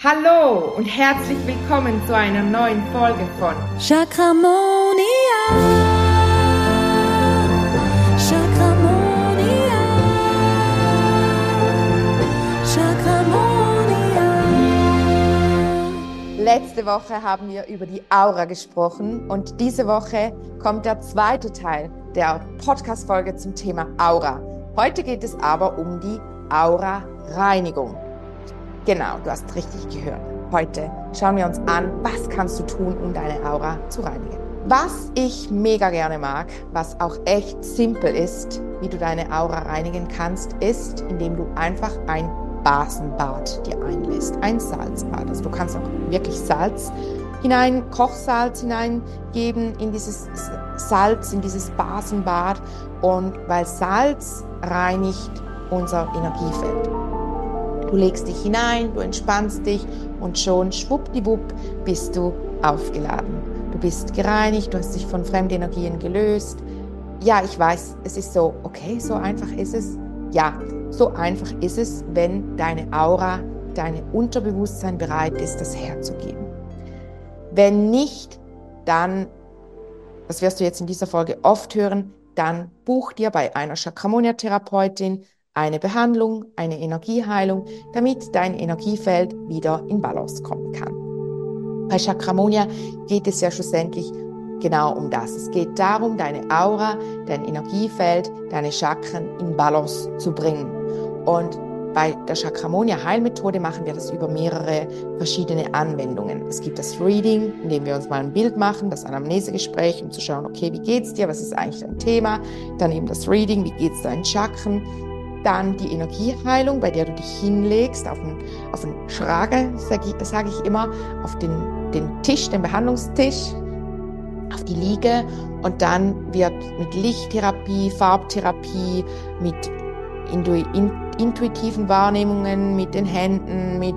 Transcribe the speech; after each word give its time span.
Hallo 0.00 0.76
und 0.76 0.84
herzlich 0.84 1.44
willkommen 1.44 2.00
zu 2.06 2.14
einer 2.14 2.40
neuen 2.40 2.80
Folge 2.92 3.26
von 3.40 3.52
Chakramonia. 3.80 5.02
Chakramonia. 8.16 9.74
Chakramonia. 12.72 14.22
Letzte 16.38 16.86
Woche 16.86 17.20
haben 17.20 17.48
wir 17.48 17.66
über 17.66 17.86
die 17.86 18.00
Aura 18.08 18.44
gesprochen 18.44 19.28
und 19.28 19.60
diese 19.60 19.88
Woche 19.88 20.32
kommt 20.62 20.84
der 20.84 21.00
zweite 21.00 21.52
Teil 21.52 21.90
der 22.14 22.46
Podcast-Folge 22.64 23.34
zum 23.34 23.56
Thema 23.56 23.88
Aura. 23.98 24.40
Heute 24.76 25.02
geht 25.02 25.24
es 25.24 25.34
aber 25.40 25.76
um 25.76 25.98
die 25.98 26.20
Aura-Reinigung. 26.54 28.07
Genau, 28.88 29.18
du 29.22 29.30
hast 29.30 29.54
richtig 29.54 29.86
gehört. 29.90 30.22
Heute 30.50 30.90
schauen 31.12 31.36
wir 31.36 31.44
uns 31.44 31.58
an, 31.66 31.92
was 32.02 32.26
kannst 32.30 32.58
du 32.58 32.62
tun, 32.64 32.96
um 32.96 33.12
deine 33.12 33.38
Aura 33.46 33.76
zu 33.90 34.00
reinigen. 34.00 34.38
Was 34.66 35.12
ich 35.14 35.50
mega 35.50 35.90
gerne 35.90 36.18
mag, 36.18 36.46
was 36.72 36.98
auch 36.98 37.18
echt 37.26 37.62
simpel 37.62 38.14
ist, 38.14 38.62
wie 38.80 38.88
du 38.88 38.96
deine 38.96 39.30
Aura 39.30 39.58
reinigen 39.58 40.08
kannst, 40.08 40.54
ist, 40.60 41.02
indem 41.02 41.36
du 41.36 41.46
einfach 41.54 41.92
ein 42.06 42.30
Basenbad 42.64 43.66
dir 43.66 43.78
einlässt, 43.84 44.38
ein 44.40 44.58
Salzbad. 44.58 45.28
Also 45.28 45.42
du 45.42 45.50
kannst 45.50 45.76
auch 45.76 46.10
wirklich 46.10 46.38
Salz 46.40 46.90
hinein, 47.42 47.90
Kochsalz 47.90 48.62
hineingeben 48.62 49.78
in 49.78 49.92
dieses 49.92 50.30
Salz, 50.76 51.34
in 51.34 51.42
dieses 51.42 51.68
Basenbad 51.72 52.62
und 53.02 53.34
weil 53.48 53.66
Salz 53.66 54.46
reinigt 54.62 55.42
unser 55.70 56.08
Energiefeld. 56.16 57.07
Du 57.90 57.96
legst 57.96 58.28
dich 58.28 58.42
hinein, 58.42 58.92
du 58.94 59.00
entspannst 59.00 59.64
dich 59.64 59.84
und 60.20 60.38
schon 60.38 60.70
schwuppdiwupp 60.72 61.40
bist 61.84 62.14
du 62.16 62.32
aufgeladen. 62.62 63.42
Du 63.72 63.78
bist 63.78 64.14
gereinigt, 64.14 64.74
du 64.74 64.78
hast 64.78 64.94
dich 64.94 65.06
von 65.06 65.24
Fremdenergien 65.24 65.98
gelöst. 65.98 66.58
Ja, 67.22 67.42
ich 67.42 67.58
weiß, 67.58 67.96
es 68.04 68.16
ist 68.16 68.32
so, 68.32 68.54
okay, 68.62 68.98
so 68.98 69.14
einfach 69.14 69.50
ist 69.52 69.74
es. 69.74 69.98
Ja, 70.32 70.52
so 70.90 71.08
einfach 71.14 71.50
ist 71.62 71.78
es, 71.78 72.04
wenn 72.12 72.56
deine 72.56 72.92
Aura, 72.92 73.40
dein 73.74 74.02
Unterbewusstsein 74.12 74.98
bereit 74.98 75.40
ist, 75.40 75.58
das 75.58 75.74
herzugeben. 75.74 76.44
Wenn 77.52 77.90
nicht, 77.90 78.38
dann, 78.84 79.28
das 80.26 80.42
wirst 80.42 80.60
du 80.60 80.64
jetzt 80.64 80.80
in 80.80 80.86
dieser 80.86 81.06
Folge 81.06 81.38
oft 81.42 81.74
hören, 81.74 82.12
dann 82.34 82.70
buch 82.84 83.12
dir 83.12 83.30
bei 83.30 83.56
einer 83.56 83.74
Chakramonia-Therapeutin 83.74 85.24
eine 85.58 85.78
Behandlung, 85.78 86.44
eine 86.56 86.78
Energieheilung, 86.78 87.64
damit 87.92 88.34
dein 88.34 88.54
Energiefeld 88.54 89.34
wieder 89.48 89.84
in 89.88 90.00
Balance 90.00 90.42
kommen 90.42 90.72
kann. 90.72 91.88
Bei 91.88 91.98
Chakramonia 91.98 92.66
geht 93.08 93.26
es 93.26 93.40
ja 93.40 93.50
schlussendlich 93.50 94.10
genau 94.60 94.94
um 94.96 95.10
das. 95.10 95.30
Es 95.32 95.50
geht 95.50 95.78
darum, 95.78 96.16
deine 96.16 96.42
Aura, 96.50 96.96
dein 97.26 97.44
Energiefeld, 97.44 98.30
deine 98.50 98.70
Chakren 98.70 99.28
in 99.40 99.56
Balance 99.56 100.08
zu 100.18 100.32
bringen. 100.32 100.66
Und 101.24 101.58
bei 101.94 102.12
der 102.28 102.36
Chakramonia 102.36 103.02
Heilmethode 103.02 103.58
machen 103.58 103.84
wir 103.86 103.94
das 103.94 104.10
über 104.10 104.28
mehrere 104.28 104.86
verschiedene 105.16 105.72
Anwendungen. 105.74 106.46
Es 106.46 106.60
gibt 106.60 106.78
das 106.78 107.00
Reading, 107.00 107.52
in 107.62 107.68
dem 107.70 107.86
wir 107.86 107.96
uns 107.96 108.08
mal 108.08 108.20
ein 108.20 108.32
Bild 108.32 108.56
machen, 108.56 108.90
das 108.90 109.04
Anamnesegespräch, 109.04 110.02
um 110.02 110.10
zu 110.10 110.20
schauen, 110.20 110.46
okay, 110.46 110.72
wie 110.72 110.80
geht's 110.80 111.14
dir, 111.14 111.26
was 111.26 111.40
ist 111.40 111.56
eigentlich 111.56 111.80
dein 111.80 111.98
Thema? 111.98 112.40
Dann 112.78 112.92
eben 112.92 113.06
das 113.06 113.28
Reading, 113.28 113.64
wie 113.64 113.72
geht's 113.72 114.02
deinen 114.02 114.24
Chakren? 114.24 114.82
Dann 115.44 115.76
die 115.76 115.92
Energieheilung, 115.92 116.80
bei 116.80 116.90
der 116.90 117.04
du 117.04 117.12
dich 117.12 117.40
hinlegst 117.40 118.08
auf 118.08 118.18
den, 118.18 118.36
auf 118.72 118.80
den 118.80 118.94
sage 119.08 120.08
ich, 120.08 120.26
sag 120.26 120.46
ich 120.46 120.60
immer, 120.64 120.88
auf 121.22 121.38
den, 121.38 121.90
den 121.92 122.22
Tisch, 122.22 122.48
den 122.50 122.62
Behandlungstisch, 122.62 123.54
auf 124.52 124.64
die 124.64 124.74
Liege 124.74 125.24
und 125.62 125.80
dann 125.80 126.32
wird 126.32 126.54
mit 126.78 126.94
Lichttherapie, 126.94 127.90
Farbtherapie, 127.90 129.04
mit 129.40 129.70
intuitiven 131.18 131.88
Wahrnehmungen, 131.88 132.76
mit 132.76 132.94
den 132.94 133.06
Händen, 133.06 133.78
mit, 133.78 133.94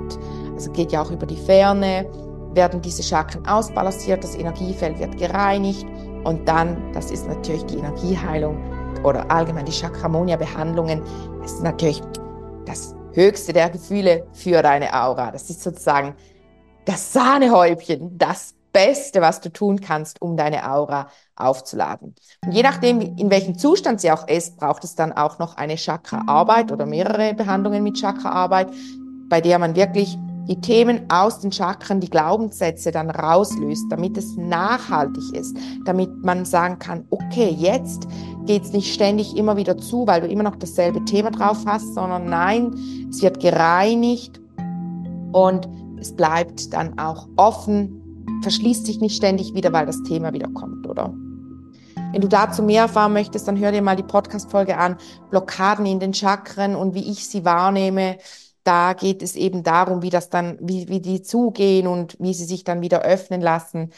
also 0.54 0.72
geht 0.72 0.92
ja 0.92 1.02
auch 1.02 1.12
über 1.12 1.26
die 1.26 1.36
Ferne, 1.36 2.06
werden 2.54 2.82
diese 2.82 3.04
Chakren 3.04 3.46
ausbalanciert, 3.46 4.24
das 4.24 4.36
Energiefeld 4.36 5.00
wird 5.00 5.18
gereinigt 5.18 5.86
und 6.24 6.48
dann, 6.48 6.78
das 6.94 7.12
ist 7.12 7.28
natürlich 7.28 7.66
die 7.66 7.78
Energieheilung, 7.78 8.58
oder 9.04 9.30
allgemein 9.32 9.66
die 9.66 9.72
Chakramonia-Behandlungen, 9.72 11.02
ist 11.44 11.62
natürlich 11.62 12.02
das 12.66 12.96
höchste 13.14 13.54
der 13.54 13.70
Gefühle 13.70 14.28
für 14.34 14.62
deine 14.62 14.94
Aura. 14.94 15.32
Das 15.32 15.50
ist 15.50 15.62
sozusagen 15.62 16.16
das 16.86 17.14
Sahnehäubchen, 17.14 18.18
das 18.18 18.56
Beste, 18.74 19.22
was 19.22 19.42
du 19.42 19.52
tun 19.52 19.82
kannst, 19.82 20.22
um 20.22 20.38
deine 20.38 20.72
Aura 20.72 21.08
aufzuladen. 21.36 22.16
Und 22.46 22.52
je 22.54 22.64
nachdem, 22.64 23.02
in 23.02 23.30
welchem 23.30 23.58
Zustand 23.58 24.00
sie 24.00 24.12
auch 24.12 24.28
ist, 24.28 24.58
braucht 24.58 24.84
es 24.84 24.96
dann 24.96 25.12
auch 25.12 25.40
noch 25.40 25.58
eine 25.58 25.76
Chakra-Arbeit 25.76 26.72
oder 26.72 26.86
mehrere 26.86 27.34
Behandlungen 27.34 27.84
mit 27.84 28.00
Chakra-Arbeit, 28.00 28.70
bei 29.28 29.42
der 29.42 29.60
man 29.60 29.76
wirklich 29.76 30.18
die 30.48 30.60
Themen 30.60 31.02
aus 31.10 31.40
den 31.40 31.52
Chakren, 31.52 32.00
die 32.00 32.10
Glaubenssätze 32.10 32.92
dann 32.92 33.10
rauslöst, 33.10 33.86
damit 33.90 34.18
es 34.18 34.36
nachhaltig 34.36 35.24
ist, 35.34 35.56
damit 35.86 36.10
man 36.24 36.46
sagen 36.46 36.80
kann, 36.80 37.06
okay, 37.10 37.56
jetzt 37.58 38.08
geht 38.46 38.64
es 38.64 38.74
nicht 38.74 38.94
ständig 38.94 39.38
immer 39.38 39.56
wieder 39.56 39.78
zu, 39.78 40.08
weil 40.08 40.22
du 40.22 40.28
immer 40.28 40.44
noch 40.44 40.56
dasselbe 40.56 41.04
Thema 41.06 41.32
drauf 41.32 41.60
hast, 41.66 41.94
sondern 41.94 42.26
nein, 42.26 42.74
es 43.10 43.22
wird 43.22 43.40
gereinigt 43.40 44.42
und 45.32 45.70
es 46.00 46.16
bleibt 46.16 46.74
dann 46.74 46.98
auch 46.98 47.28
offen, 47.38 48.26
verschließt 48.42 48.86
sich 48.86 49.00
nicht 49.00 49.16
ständig 49.16 49.54
wieder, 49.54 49.72
weil 49.72 49.86
das 49.86 50.02
Thema 50.04 50.34
wieder 50.34 50.50
kommt, 50.50 50.88
oder? 50.88 51.14
Wenn 52.12 52.22
du 52.22 52.28
dazu 52.28 52.62
mehr 52.62 52.84
erfahren 52.84 53.14
möchtest, 53.14 53.48
dann 53.48 53.58
hör 53.58 53.72
dir 53.72 53.82
mal 53.82 53.96
die 53.96 54.04
Podcast-Folge 54.04 54.78
an, 54.78 54.98
Blockaden 55.30 55.86
in 55.86 56.00
den 56.00 56.14
Chakren 56.14 56.76
und 56.76 56.94
wie 56.94 57.10
ich 57.10 57.28
sie 57.28 57.46
wahrnehme. 57.46 58.18
Da 58.64 58.94
geht 58.94 59.24
es 59.24 59.36
eben 59.36 59.64
darum, 59.64 60.02
wie 60.02 60.10
das 60.10 60.30
dann, 60.30 60.58
wie, 60.62 60.88
wie 60.88 61.00
die 61.02 61.22
zugehen 61.22 61.88
und 61.88 62.16
wie 62.20 62.34
sie 62.34 62.46
sich 62.46 62.64
dann 62.64 62.82
wieder 62.82 63.02
öffnen 63.02 63.42
lassen. 63.42 63.92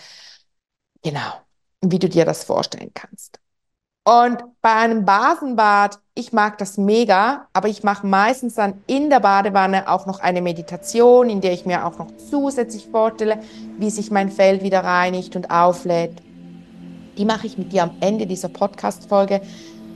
Genau. 1.01 1.33
Wie 1.81 1.99
du 1.99 2.07
dir 2.07 2.25
das 2.25 2.43
vorstellen 2.43 2.91
kannst. 2.93 3.39
Und 4.05 4.43
bei 4.61 4.73
einem 4.73 5.05
Basenbad, 5.05 5.99
ich 6.13 6.33
mag 6.33 6.57
das 6.57 6.77
mega, 6.77 7.47
aber 7.53 7.69
ich 7.69 7.83
mache 7.83 8.05
meistens 8.05 8.55
dann 8.55 8.83
in 8.85 9.09
der 9.09 9.21
Badewanne 9.21 9.89
auch 9.89 10.05
noch 10.05 10.19
eine 10.19 10.41
Meditation, 10.41 11.29
in 11.29 11.39
der 11.39 11.53
ich 11.53 11.65
mir 11.65 11.85
auch 11.85 11.97
noch 11.97 12.07
zusätzlich 12.29 12.87
vorstelle, 12.87 13.39
wie 13.77 13.89
sich 13.89 14.11
mein 14.11 14.29
Feld 14.29 14.61
wieder 14.61 14.83
reinigt 14.83 15.37
und 15.37 15.49
auflädt. 15.51 16.21
Die 17.17 17.23
mache 17.23 17.47
ich 17.47 17.57
mit 17.57 17.71
dir 17.71 17.83
am 17.83 17.91
Ende 18.01 18.27
dieser 18.27 18.49
Podcast-Folge, 18.49 19.41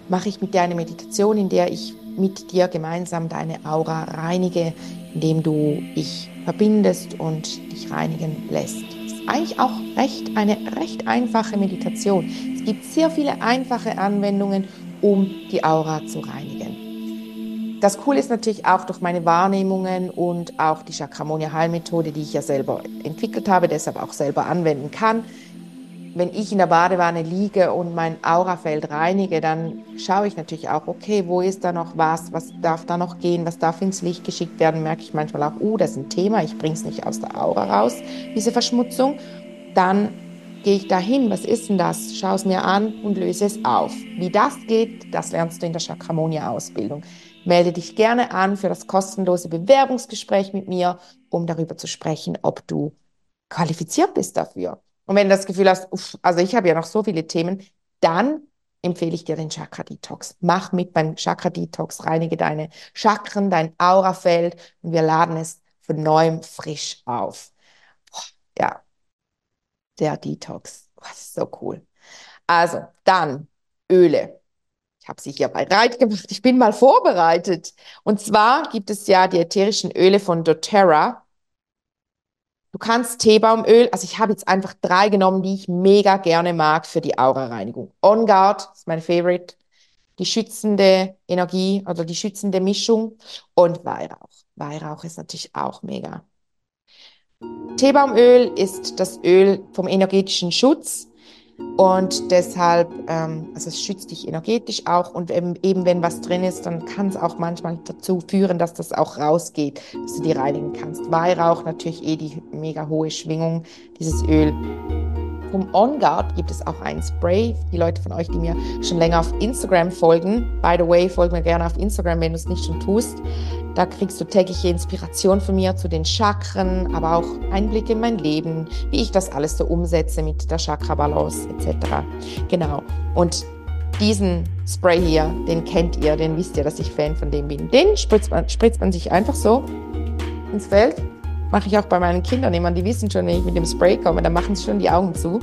mache 0.07 0.29
ich 0.29 0.39
mit 0.39 0.53
dir 0.53 0.61
eine 0.61 0.75
Meditation, 0.75 1.37
in 1.37 1.49
der 1.49 1.69
ich 1.69 1.93
mit 2.17 2.51
dir 2.51 2.67
gemeinsam 2.67 3.29
deine 3.29 3.65
Aura 3.65 4.03
reinige, 4.03 4.73
indem 5.13 5.43
du 5.43 5.81
dich 5.95 6.29
verbindest 6.45 7.19
und 7.19 7.57
dich 7.71 7.91
reinigen 7.91 8.47
lässt 8.49 8.97
eigentlich 9.27 9.59
auch 9.59 9.73
recht, 9.95 10.35
eine 10.35 10.57
recht 10.75 11.07
einfache 11.07 11.57
Meditation. 11.57 12.29
Es 12.55 12.63
gibt 12.63 12.85
sehr 12.85 13.09
viele 13.09 13.41
einfache 13.41 13.97
Anwendungen, 13.97 14.67
um 15.01 15.29
die 15.51 15.63
Aura 15.63 16.01
zu 16.07 16.19
reinigen. 16.19 17.77
Das 17.81 17.99
Coole 17.99 18.19
ist 18.19 18.31
natürlich 18.31 18.65
auch 18.65 18.85
durch 18.85 19.01
meine 19.01 19.23
Wahrnehmungen 19.23 20.09
und 20.09 20.59
auch 20.59 20.81
die 20.81 20.93
Chakramonia 20.93 21.51
Heilmethode, 21.51 22.11
die 22.11 22.23
ich 22.23 22.33
ja 22.33 22.41
selber 22.41 22.81
entwickelt 23.03 23.47
habe, 23.47 23.67
deshalb 23.67 24.01
auch 24.01 24.13
selber 24.13 24.47
anwenden 24.47 24.89
kann, 24.89 25.23
wenn 26.17 26.33
ich 26.33 26.51
in 26.51 26.57
der 26.57 26.67
Badewanne 26.67 27.21
liege 27.21 27.73
und 27.73 27.93
mein 27.93 28.23
Aurafeld 28.23 28.89
reinige, 28.89 29.41
dann 29.41 29.83
schaue 29.97 30.27
ich 30.27 30.37
natürlich 30.37 30.69
auch, 30.69 30.87
okay, 30.87 31.25
wo 31.27 31.41
ist 31.41 31.63
da 31.63 31.71
noch 31.71 31.97
was, 31.97 32.33
was 32.33 32.51
darf 32.61 32.85
da 32.85 32.97
noch 32.97 33.19
gehen, 33.19 33.45
was 33.45 33.59
darf 33.59 33.81
ins 33.81 34.01
Licht 34.01 34.23
geschickt 34.23 34.59
werden, 34.59 34.83
merke 34.83 35.01
ich 35.01 35.13
manchmal 35.13 35.43
auch, 35.43 35.59
oh, 35.59 35.77
das 35.77 35.91
ist 35.91 35.97
ein 35.97 36.09
Thema, 36.09 36.43
ich 36.43 36.57
bringe 36.57 36.73
es 36.73 36.83
nicht 36.83 37.05
aus 37.05 37.19
der 37.19 37.39
Aura 37.39 37.79
raus, 37.79 37.93
diese 38.35 38.51
Verschmutzung. 38.51 39.19
Dann 39.75 40.13
gehe 40.63 40.75
ich 40.75 40.87
dahin, 40.87 41.29
was 41.29 41.45
ist 41.45 41.69
denn 41.69 41.77
das, 41.77 42.15
schaue 42.15 42.35
es 42.35 42.45
mir 42.45 42.63
an 42.63 42.95
und 43.03 43.17
löse 43.17 43.45
es 43.45 43.63
auf. 43.63 43.93
Wie 44.17 44.29
das 44.29 44.55
geht, 44.67 45.13
das 45.13 45.31
lernst 45.31 45.61
du 45.61 45.67
in 45.67 45.73
der 45.73 45.81
Chakramonia-Ausbildung. 45.81 47.03
Melde 47.45 47.71
dich 47.71 47.95
gerne 47.95 48.31
an 48.31 48.57
für 48.57 48.69
das 48.69 48.87
kostenlose 48.87 49.49
Bewerbungsgespräch 49.49 50.53
mit 50.53 50.67
mir, 50.67 50.99
um 51.29 51.45
darüber 51.45 51.77
zu 51.77 51.87
sprechen, 51.87 52.37
ob 52.41 52.65
du 52.67 52.93
qualifiziert 53.49 54.13
bist 54.13 54.35
dafür. 54.35 54.81
Und 55.07 55.15
wenn 55.15 55.29
du 55.29 55.35
das 55.35 55.45
Gefühl 55.47 55.69
hast, 55.69 55.91
uff, 55.91 56.17
also 56.21 56.39
ich 56.41 56.55
habe 56.55 56.67
ja 56.67 56.75
noch 56.75 56.85
so 56.85 57.03
viele 57.03 57.27
Themen, 57.27 57.65
dann 58.01 58.43
empfehle 58.81 59.15
ich 59.15 59.23
dir 59.25 59.35
den 59.35 59.49
Chakra 59.49 59.83
Detox. 59.83 60.35
Mach 60.41 60.71
mit 60.73 60.93
beim 60.93 61.15
Chakra 61.15 61.49
Detox, 61.49 62.05
reinige 62.05 62.37
deine 62.37 62.69
Chakren, 62.93 63.49
dein 63.49 63.73
Aurafeld 63.79 64.55
und 64.81 64.91
wir 64.91 65.01
laden 65.01 65.37
es 65.37 65.61
von 65.81 66.03
neuem 66.03 66.43
frisch 66.43 67.01
auf. 67.05 67.51
Ja, 68.59 68.83
der 69.99 70.17
Detox. 70.17 70.89
Oh, 70.97 71.01
das 71.07 71.21
ist 71.21 71.33
so 71.35 71.49
cool. 71.61 71.85
Also, 72.47 72.85
dann 73.03 73.47
Öle. 73.91 74.41
Ich 75.01 75.09
habe 75.09 75.21
sie 75.21 75.31
hier 75.31 75.47
bereit 75.49 75.99
gemacht. 75.99 76.25
Ich 76.29 76.41
bin 76.41 76.57
mal 76.57 76.73
vorbereitet. 76.73 77.73
Und 78.03 78.19
zwar 78.21 78.69
gibt 78.69 78.89
es 78.89 79.07
ja 79.07 79.27
die 79.27 79.39
ätherischen 79.39 79.91
Öle 79.95 80.19
von 80.19 80.43
doTERRA. 80.43 81.26
Du 82.71 82.79
kannst 82.79 83.19
Teebaumöl, 83.19 83.89
also 83.91 84.03
ich 84.03 84.19
habe 84.19 84.33
jetzt 84.33 84.47
einfach 84.47 84.73
drei 84.81 85.09
genommen, 85.09 85.41
die 85.41 85.55
ich 85.55 85.67
mega 85.67 86.17
gerne 86.17 86.53
mag 86.53 86.85
für 86.85 87.01
die 87.01 87.17
Aura-Reinigung. 87.17 87.93
On 88.01 88.25
Guard 88.25 88.69
ist 88.73 88.87
mein 88.87 89.01
Favorite. 89.01 89.55
Die 90.19 90.25
schützende 90.25 91.15
Energie 91.27 91.83
oder 91.87 92.03
die 92.03 92.15
schützende 92.15 92.59
Mischung 92.59 93.17
und 93.53 93.85
Weihrauch. 93.85 94.29
Weihrauch 94.55 95.03
ist 95.03 95.17
natürlich 95.17 95.53
auch 95.53 95.83
mega. 95.83 96.25
Teebaumöl 97.77 98.51
ist 98.57 98.99
das 98.99 99.19
Öl 99.23 99.63
vom 99.73 99.87
energetischen 99.87 100.51
Schutz 100.51 101.06
und 101.77 102.31
deshalb, 102.31 102.89
ähm, 103.07 103.49
also 103.53 103.69
es 103.69 103.81
schützt 103.81 104.11
dich 104.11 104.27
energetisch 104.27 104.85
auch 104.85 105.13
und 105.13 105.31
eben, 105.31 105.55
eben 105.63 105.85
wenn 105.85 106.01
was 106.01 106.21
drin 106.21 106.43
ist, 106.43 106.65
dann 106.65 106.85
kann 106.85 107.07
es 107.07 107.17
auch 107.17 107.37
manchmal 107.37 107.77
dazu 107.85 108.19
führen, 108.27 108.57
dass 108.59 108.73
das 108.73 108.93
auch 108.93 109.17
rausgeht, 109.17 109.81
dass 109.93 110.15
du 110.17 110.23
die 110.23 110.31
reinigen 110.31 110.73
kannst. 110.73 111.11
Weihrauch 111.11 111.65
natürlich 111.65 112.03
eh 112.03 112.15
die 112.15 112.41
mega 112.51 112.87
hohe 112.87 113.11
Schwingung, 113.11 113.63
dieses 113.99 114.23
Öl. 114.23 114.53
Vom 115.51 115.67
On 115.73 115.99
Guard 115.99 116.35
gibt 116.35 116.51
es 116.51 116.65
auch 116.65 116.79
ein 116.81 117.01
Spray. 117.01 117.55
Die 117.71 117.77
Leute 117.77 118.01
von 118.01 118.11
euch, 118.11 118.27
die 118.27 118.37
mir 118.37 118.55
schon 118.81 118.97
länger 118.97 119.19
auf 119.19 119.33
Instagram 119.39 119.91
folgen, 119.91 120.45
by 120.61 120.75
the 120.77 120.87
way, 120.87 121.09
folg 121.09 121.31
mir 121.31 121.41
gerne 121.41 121.65
auf 121.65 121.77
Instagram, 121.77 122.19
wenn 122.19 122.33
du 122.33 122.37
es 122.37 122.47
nicht 122.47 122.65
schon 122.65 122.79
tust. 122.79 123.21
Da 123.75 123.85
kriegst 123.85 124.19
du 124.19 124.25
tägliche 124.25 124.69
Inspiration 124.69 125.39
von 125.39 125.55
mir 125.55 125.75
zu 125.75 125.87
den 125.87 126.03
Chakren, 126.03 126.93
aber 126.95 127.17
auch 127.17 127.51
Einblicke 127.51 127.93
in 127.93 127.99
mein 127.99 128.17
Leben, 128.17 128.67
wie 128.89 129.01
ich 129.01 129.11
das 129.11 129.31
alles 129.31 129.57
so 129.57 129.65
umsetze 129.65 130.23
mit 130.23 130.49
der 130.49 130.57
Chakra-Balance 130.57 131.47
etc. 131.49 131.87
Genau. 132.49 132.81
Und 133.13 133.45
diesen 133.99 134.43
Spray 134.67 134.99
hier, 134.99 135.33
den 135.47 135.63
kennt 135.63 136.03
ihr, 136.03 136.15
den 136.15 136.37
wisst 136.37 136.57
ihr, 136.57 136.63
dass 136.63 136.79
ich 136.79 136.91
Fan 136.91 137.15
von 137.15 137.31
dem 137.31 137.47
bin. 137.47 137.69
Den 137.69 137.95
spritzt 137.95 138.31
man, 138.31 138.49
spritzt 138.49 138.81
man 138.81 138.91
sich 138.91 139.11
einfach 139.11 139.35
so 139.35 139.63
ins 140.51 140.67
Feld. 140.67 140.95
Mache 141.51 141.67
ich 141.67 141.77
auch 141.77 141.85
bei 141.85 141.99
meinen 141.99 142.23
Kindern 142.23 142.53
immer. 142.53 142.71
Die 142.71 142.83
wissen 142.83 143.09
schon, 143.09 143.25
wenn 143.25 143.39
ich 143.39 143.45
mit 143.45 143.55
dem 143.55 143.65
Spray 143.65 143.97
komme, 143.97 144.21
dann 144.21 144.33
machen 144.33 144.55
sie 144.55 144.65
schon 144.65 144.79
die 144.79 144.89
Augen 144.89 145.15
zu. 145.15 145.39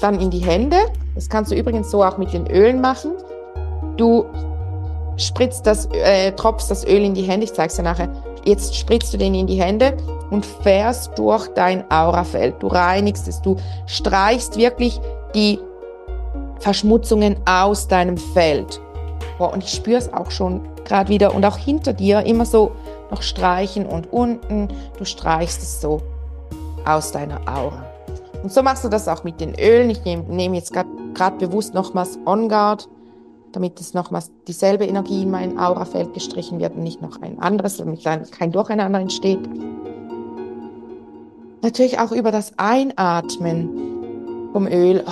Dann 0.00 0.20
in 0.20 0.30
die 0.30 0.40
Hände. 0.40 0.76
Das 1.14 1.28
kannst 1.28 1.52
du 1.52 1.56
übrigens 1.56 1.90
so 1.90 2.02
auch 2.02 2.18
mit 2.18 2.32
den 2.32 2.46
Ölen 2.46 2.80
machen. 2.80 3.12
Du 3.96 4.24
spritzt 5.16 5.66
das, 5.66 5.86
äh, 5.92 6.32
tropfst 6.32 6.70
das 6.70 6.84
Öl 6.84 7.04
in 7.04 7.14
die 7.14 7.22
Hände, 7.22 7.44
ich 7.44 7.52
zeige 7.52 7.68
es 7.68 7.76
dir 7.76 7.82
nachher. 7.82 8.08
Jetzt 8.44 8.74
spritzt 8.74 9.14
du 9.14 9.18
den 9.18 9.34
in 9.34 9.46
die 9.46 9.60
Hände 9.60 9.96
und 10.30 10.44
fährst 10.44 11.16
durch 11.16 11.48
dein 11.48 11.90
Aurafeld. 11.90 12.56
Du 12.60 12.66
reinigst 12.66 13.28
es, 13.28 13.40
du 13.40 13.56
streichst 13.86 14.56
wirklich 14.56 15.00
die 15.34 15.58
Verschmutzungen 16.58 17.36
aus 17.46 17.88
deinem 17.88 18.16
Feld. 18.16 18.80
Boah, 19.38 19.52
und 19.52 19.64
ich 19.64 19.70
spüre 19.70 19.98
es 19.98 20.12
auch 20.12 20.30
schon 20.30 20.60
gerade 20.84 21.08
wieder 21.08 21.34
und 21.34 21.44
auch 21.44 21.56
hinter 21.56 21.92
dir 21.92 22.24
immer 22.26 22.44
so 22.44 22.72
noch 23.10 23.22
streichen 23.22 23.86
und 23.86 24.12
unten. 24.12 24.68
Du 24.98 25.04
streichst 25.04 25.62
es 25.62 25.80
so 25.80 26.02
aus 26.84 27.12
deiner 27.12 27.40
Aura. 27.48 27.84
Und 28.42 28.52
so 28.52 28.62
machst 28.62 28.84
du 28.84 28.88
das 28.88 29.08
auch 29.08 29.24
mit 29.24 29.40
den 29.40 29.54
Ölen. 29.58 29.90
Ich 29.90 30.04
nehme 30.04 30.24
nehm 30.24 30.54
jetzt 30.54 30.72
gerade 30.72 31.36
bewusst 31.38 31.74
nochmals 31.74 32.18
On 32.26 32.48
Guard 32.48 32.88
damit 33.54 33.80
es 33.80 33.94
nochmals 33.94 34.30
dieselbe 34.48 34.84
Energie 34.84 35.22
in 35.22 35.30
mein 35.30 35.58
Aurafeld 35.58 36.12
gestrichen 36.12 36.58
wird 36.58 36.74
und 36.74 36.82
nicht 36.82 37.00
noch 37.00 37.22
ein 37.22 37.38
anderes, 37.38 37.76
damit 37.76 38.02
kein 38.02 38.52
Durcheinander 38.52 38.98
entsteht. 38.98 39.40
Natürlich 41.62 41.98
auch 41.98 42.12
über 42.12 42.30
das 42.30 42.52
Einatmen 42.58 44.50
vom 44.52 44.66
Öl. 44.66 45.04
Oh, 45.06 45.10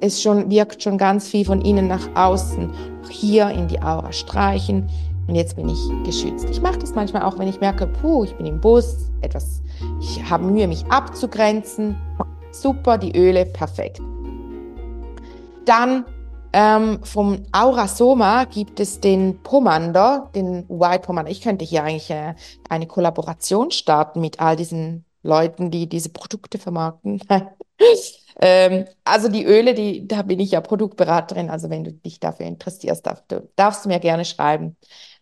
es 0.00 0.22
schon, 0.22 0.50
wirkt 0.50 0.82
schon 0.82 0.98
ganz 0.98 1.28
viel 1.28 1.44
von 1.44 1.60
innen 1.60 1.86
nach 1.86 2.08
außen. 2.14 2.70
Auch 3.04 3.10
hier 3.10 3.50
in 3.50 3.68
die 3.68 3.80
Aura 3.80 4.12
streichen. 4.12 4.88
Und 5.30 5.36
jetzt 5.36 5.54
bin 5.54 5.68
ich 5.68 5.78
geschützt. 6.02 6.50
Ich 6.50 6.60
mache 6.60 6.80
das 6.80 6.96
manchmal 6.96 7.22
auch, 7.22 7.38
wenn 7.38 7.46
ich 7.46 7.60
merke, 7.60 7.86
puh, 7.86 8.24
ich 8.24 8.34
bin 8.34 8.46
im 8.46 8.60
Bus, 8.60 9.12
etwas, 9.20 9.62
ich 10.00 10.28
habe 10.28 10.42
Mühe, 10.42 10.66
mich 10.66 10.84
abzugrenzen. 10.86 11.96
Super, 12.50 12.98
die 12.98 13.16
Öle, 13.16 13.46
perfekt. 13.46 14.00
Dann 15.66 16.04
ähm, 16.52 16.98
vom 17.04 17.44
Aurasoma 17.52 18.42
gibt 18.42 18.80
es 18.80 18.98
den 18.98 19.40
Pomander, 19.44 20.30
den 20.34 20.68
White 20.68 21.06
Pomander. 21.06 21.30
Ich 21.30 21.42
könnte 21.42 21.64
hier 21.64 21.84
eigentlich 21.84 22.10
äh, 22.10 22.34
eine 22.68 22.88
Kollaboration 22.88 23.70
starten 23.70 24.20
mit 24.20 24.40
all 24.40 24.56
diesen 24.56 25.04
Leuten, 25.22 25.70
die 25.70 25.88
diese 25.88 26.08
Produkte 26.08 26.58
vermarkten. 26.58 27.22
ähm, 28.40 28.84
also 29.04 29.28
die 29.28 29.44
Öle, 29.44 29.74
die, 29.74 30.08
da 30.08 30.22
bin 30.22 30.40
ich 30.40 30.50
ja 30.50 30.60
Produktberaterin. 30.60 31.50
Also 31.50 31.70
wenn 31.70 31.84
du 31.84 31.92
dich 31.92 32.18
dafür 32.18 32.46
interessierst, 32.46 33.06
darf, 33.06 33.22
du, 33.28 33.48
darfst 33.54 33.84
du 33.84 33.88
mir 33.88 34.00
gerne 34.00 34.24
schreiben. 34.24 34.76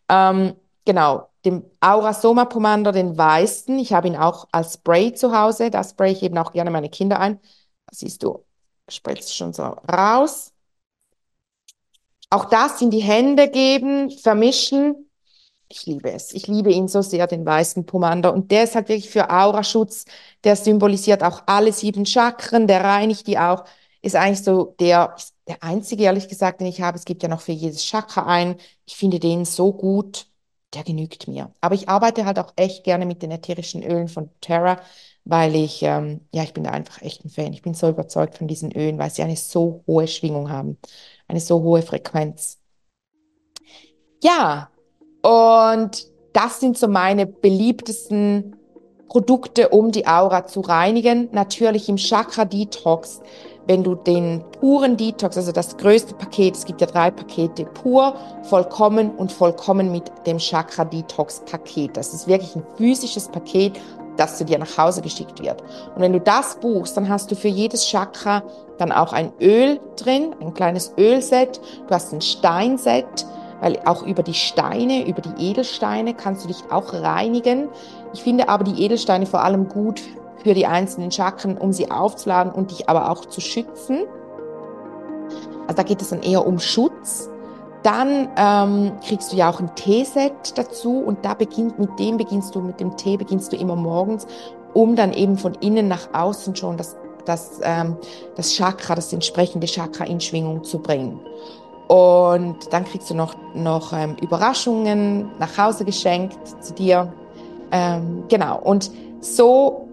Ähm, 0.08 0.54
genau, 0.84 1.28
den 1.44 1.64
Aurasoma 1.80 2.44
Pomander, 2.46 2.92
den 2.92 3.16
weißen. 3.16 3.78
Ich 3.78 3.92
habe 3.92 4.08
ihn 4.08 4.16
auch 4.16 4.48
als 4.52 4.74
Spray 4.74 5.14
zu 5.14 5.36
Hause. 5.36 5.70
Da 5.70 5.84
spray 5.84 6.12
ich 6.12 6.22
eben 6.22 6.38
auch 6.38 6.52
gerne 6.52 6.70
meine 6.70 6.90
Kinder 6.90 7.20
ein. 7.20 7.40
Siehst 7.90 8.22
du, 8.22 8.44
spritzt 8.88 9.34
schon 9.36 9.52
so 9.52 9.62
raus. 9.62 10.52
Auch 12.30 12.44
das 12.46 12.82
in 12.82 12.90
die 12.90 13.00
Hände 13.00 13.48
geben, 13.48 14.10
vermischen. 14.10 15.08
Ich 15.68 15.86
liebe 15.86 16.10
es. 16.10 16.32
Ich 16.32 16.46
liebe 16.46 16.70
ihn 16.72 16.88
so 16.88 17.02
sehr, 17.02 17.26
den 17.26 17.44
weißen 17.44 17.86
Pomander. 17.86 18.32
Und 18.32 18.50
der 18.50 18.64
ist 18.64 18.74
halt 18.74 18.88
wirklich 18.88 19.10
für 19.10 19.30
Auraschutz. 19.30 20.04
Der 20.44 20.56
symbolisiert 20.56 21.22
auch 21.22 21.42
alle 21.46 21.72
sieben 21.72 22.06
Chakren. 22.06 22.66
Der 22.66 22.84
reinigt 22.84 23.26
die 23.26 23.38
auch. 23.38 23.64
Ist 24.08 24.16
eigentlich 24.16 24.42
so 24.42 24.74
der, 24.80 25.14
der 25.46 25.62
einzige, 25.62 26.04
ehrlich 26.04 26.28
gesagt, 26.28 26.60
den 26.60 26.66
ich 26.66 26.80
habe. 26.80 26.96
Es 26.96 27.04
gibt 27.04 27.22
ja 27.22 27.28
noch 27.28 27.40
für 27.40 27.52
jedes 27.52 27.84
Chakra 27.84 28.24
einen. 28.26 28.56
Ich 28.86 28.96
finde 28.96 29.20
den 29.20 29.44
so 29.44 29.72
gut. 29.72 30.26
Der 30.74 30.84
genügt 30.84 31.28
mir. 31.28 31.50
Aber 31.62 31.74
ich 31.74 31.88
arbeite 31.88 32.26
halt 32.26 32.38
auch 32.38 32.52
echt 32.56 32.84
gerne 32.84 33.06
mit 33.06 33.22
den 33.22 33.30
ätherischen 33.30 33.82
Ölen 33.82 34.08
von 34.08 34.28
Terra, 34.42 34.78
weil 35.24 35.54
ich, 35.54 35.82
ähm, 35.82 36.20
ja, 36.30 36.42
ich 36.42 36.52
bin 36.52 36.64
da 36.64 36.70
einfach 36.72 37.00
echt 37.00 37.24
ein 37.24 37.30
Fan. 37.30 37.54
Ich 37.54 37.62
bin 37.62 37.72
so 37.72 37.88
überzeugt 37.88 38.36
von 38.36 38.48
diesen 38.48 38.72
Ölen, 38.72 38.98
weil 38.98 39.08
sie 39.08 39.22
eine 39.22 39.36
so 39.36 39.82
hohe 39.86 40.06
Schwingung 40.06 40.50
haben 40.50 40.76
eine 41.28 41.40
so 41.40 41.62
hohe 41.62 41.82
Frequenz. 41.82 42.58
Ja, 44.22 44.70
und 45.22 46.06
das 46.32 46.60
sind 46.60 46.76
so 46.76 46.88
meine 46.88 47.26
beliebtesten 47.26 48.56
Produkte, 49.08 49.68
um 49.68 49.92
die 49.92 50.06
Aura 50.06 50.46
zu 50.46 50.60
reinigen. 50.60 51.28
Natürlich 51.32 51.88
im 51.88 51.96
Chakra 51.96 52.44
Detox, 52.44 53.20
wenn 53.68 53.84
du 53.84 53.94
den 53.94 54.42
puren 54.58 54.96
Detox, 54.96 55.36
also 55.36 55.52
das 55.52 55.76
größte 55.76 56.14
Paket, 56.14 56.56
es 56.56 56.64
gibt 56.64 56.80
ja 56.80 56.86
drei 56.86 57.10
Pakete, 57.10 57.66
pur, 57.66 58.14
vollkommen 58.44 59.10
und 59.10 59.30
vollkommen 59.30 59.92
mit 59.92 60.10
dem 60.26 60.38
Chakra 60.38 60.86
Detox 60.86 61.42
Paket. 61.44 61.96
Das 61.96 62.14
ist 62.14 62.26
wirklich 62.26 62.56
ein 62.56 62.66
physisches 62.76 63.28
Paket, 63.28 63.78
das 64.16 64.38
zu 64.38 64.46
dir 64.46 64.58
nach 64.58 64.78
Hause 64.78 65.02
geschickt 65.02 65.42
wird. 65.42 65.62
Und 65.94 66.00
wenn 66.00 66.14
du 66.14 66.20
das 66.20 66.56
buchst, 66.56 66.96
dann 66.96 67.10
hast 67.10 67.30
du 67.30 67.36
für 67.36 67.48
jedes 67.48 67.86
Chakra 67.86 68.42
dann 68.78 68.90
auch 68.90 69.12
ein 69.12 69.32
Öl 69.38 69.78
drin, 69.96 70.34
ein 70.40 70.54
kleines 70.54 70.94
Ölset. 70.96 71.60
Du 71.86 71.94
hast 71.94 72.14
ein 72.14 72.22
Steinset, 72.22 73.26
weil 73.60 73.78
auch 73.84 74.02
über 74.02 74.22
die 74.22 74.34
Steine, 74.34 75.06
über 75.06 75.20
die 75.20 75.50
Edelsteine 75.50 76.14
kannst 76.14 76.44
du 76.44 76.48
dich 76.48 76.62
auch 76.70 76.94
reinigen. 76.94 77.68
Ich 78.14 78.22
finde 78.22 78.48
aber 78.48 78.64
die 78.64 78.82
Edelsteine 78.82 79.26
vor 79.26 79.42
allem 79.42 79.68
gut 79.68 80.00
für 80.42 80.54
die 80.54 80.66
einzelnen 80.66 81.10
Chakren, 81.10 81.58
um 81.58 81.72
sie 81.72 81.90
aufzuladen 81.90 82.52
und 82.52 82.70
dich 82.70 82.88
aber 82.88 83.10
auch 83.10 83.24
zu 83.24 83.40
schützen. 83.40 84.04
Also 85.62 85.76
da 85.76 85.82
geht 85.82 86.00
es 86.00 86.10
dann 86.10 86.22
eher 86.22 86.46
um 86.46 86.58
Schutz. 86.58 87.28
Dann 87.82 88.28
ähm, 88.36 88.92
kriegst 89.06 89.32
du 89.32 89.36
ja 89.36 89.50
auch 89.50 89.60
ein 89.60 89.74
Teeset 89.74 90.56
dazu 90.56 90.98
und 90.98 91.24
da 91.24 91.34
beginnt, 91.34 91.78
mit 91.78 91.98
dem 91.98 92.16
beginnst 92.16 92.54
du, 92.54 92.60
mit 92.60 92.80
dem 92.80 92.96
Tee 92.96 93.16
beginnst 93.16 93.52
du 93.52 93.56
immer 93.56 93.76
morgens, 93.76 94.26
um 94.74 94.96
dann 94.96 95.12
eben 95.12 95.38
von 95.38 95.54
innen 95.54 95.86
nach 95.86 96.08
außen 96.12 96.56
schon 96.56 96.76
das, 96.76 96.96
das, 97.24 97.60
ähm, 97.62 97.96
das 98.36 98.54
Chakra, 98.54 98.94
das 98.94 99.12
entsprechende 99.12 99.66
Chakra 99.66 100.04
in 100.04 100.20
Schwingung 100.20 100.64
zu 100.64 100.80
bringen. 100.80 101.20
Und 101.88 102.70
dann 102.70 102.84
kriegst 102.84 103.08
du 103.10 103.14
noch, 103.14 103.34
noch 103.54 103.92
ähm, 103.92 104.16
Überraschungen 104.20 105.30
nach 105.38 105.56
Hause 105.56 105.84
geschenkt 105.84 106.36
zu 106.62 106.74
dir. 106.74 107.12
Ähm, 107.70 108.24
genau. 108.28 108.60
Und 108.60 108.90
so 109.20 109.87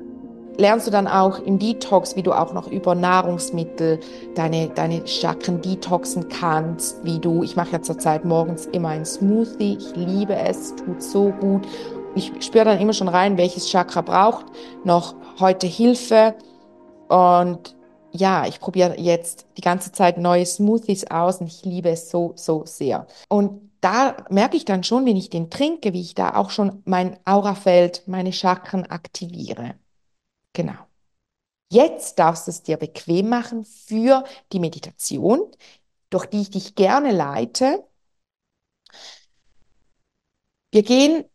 lernst 0.58 0.88
du 0.88 0.92
dann 0.92 1.08
auch 1.08 1.40
im 1.40 1.60
Detox, 1.60 2.16
wie 2.16 2.24
du 2.24 2.34
auch 2.34 2.54
noch 2.54 2.68
über 2.68 2.96
Nahrungsmittel 2.96 4.00
deine, 4.36 4.70
deine 4.70 5.06
Chakren 5.08 5.62
detoxen 5.62 6.30
kannst, 6.30 7.04
wie 7.04 7.20
du, 7.20 7.44
ich 7.44 7.56
mache 7.56 7.74
ja 7.74 7.82
zurzeit 7.82 8.26
morgens 8.26 8.66
immer 8.68 8.90
ein 8.90 9.06
Smoothie, 9.06 9.78
ich 9.78 9.96
liebe 9.96 10.36
es, 10.36 10.76
tut 10.76 11.02
so 11.02 11.32
gut. 11.32 11.68
Ich 12.16 12.32
spüre 12.40 12.66
dann 12.66 12.80
immer 12.80 12.94
schon 12.94 13.10
rein, 13.10 13.38
welches 13.38 13.70
Chakra 13.70 14.02
braucht 14.02 14.46
noch 14.84 15.16
heute 15.40 15.68
Hilfe 15.68 16.36
und 17.10 17.76
ja, 18.12 18.46
ich 18.48 18.60
probiere 18.60 18.98
jetzt 18.98 19.46
die 19.58 19.62
ganze 19.62 19.92
Zeit 19.92 20.18
neue 20.18 20.46
Smoothies 20.46 21.12
aus 21.12 21.42
und 21.42 21.48
ich 21.48 21.66
liebe 21.66 21.90
es 21.90 22.10
so, 22.10 22.32
so 22.36 22.64
sehr. 22.66 23.08
Und 23.28 23.66
da 23.82 24.16
merke 24.30 24.58
ich 24.58 24.66
dann 24.66 24.84
schon, 24.84 25.06
wenn 25.06 25.18
ich 25.18 25.30
den 25.30 25.50
trinke, 25.50 25.94
wie 25.94 26.02
ich 26.02 26.16
da 26.16 26.36
auch 26.36 26.50
schon 26.50 26.82
mein 26.86 27.18
Aurafeld, 27.26 28.04
meine 28.08 28.32
Chakren 28.32 28.86
aktiviere. 28.86 29.76
Genau. 30.56 30.88
Jetzt 31.70 32.18
darfst 32.18 32.48
du 32.48 32.52
es 32.52 32.64
dir 32.64 32.78
bequem 32.78 33.28
machen 33.28 33.66
für 33.66 34.24
die 34.54 34.60
Meditation, 34.60 35.52
durch 36.10 36.26
die 36.28 36.42
ich 36.42 36.50
dich 36.50 36.76
gerne 36.76 37.12
leite. 37.12 37.84
Wir 40.72 40.84
gehen, 40.84 41.26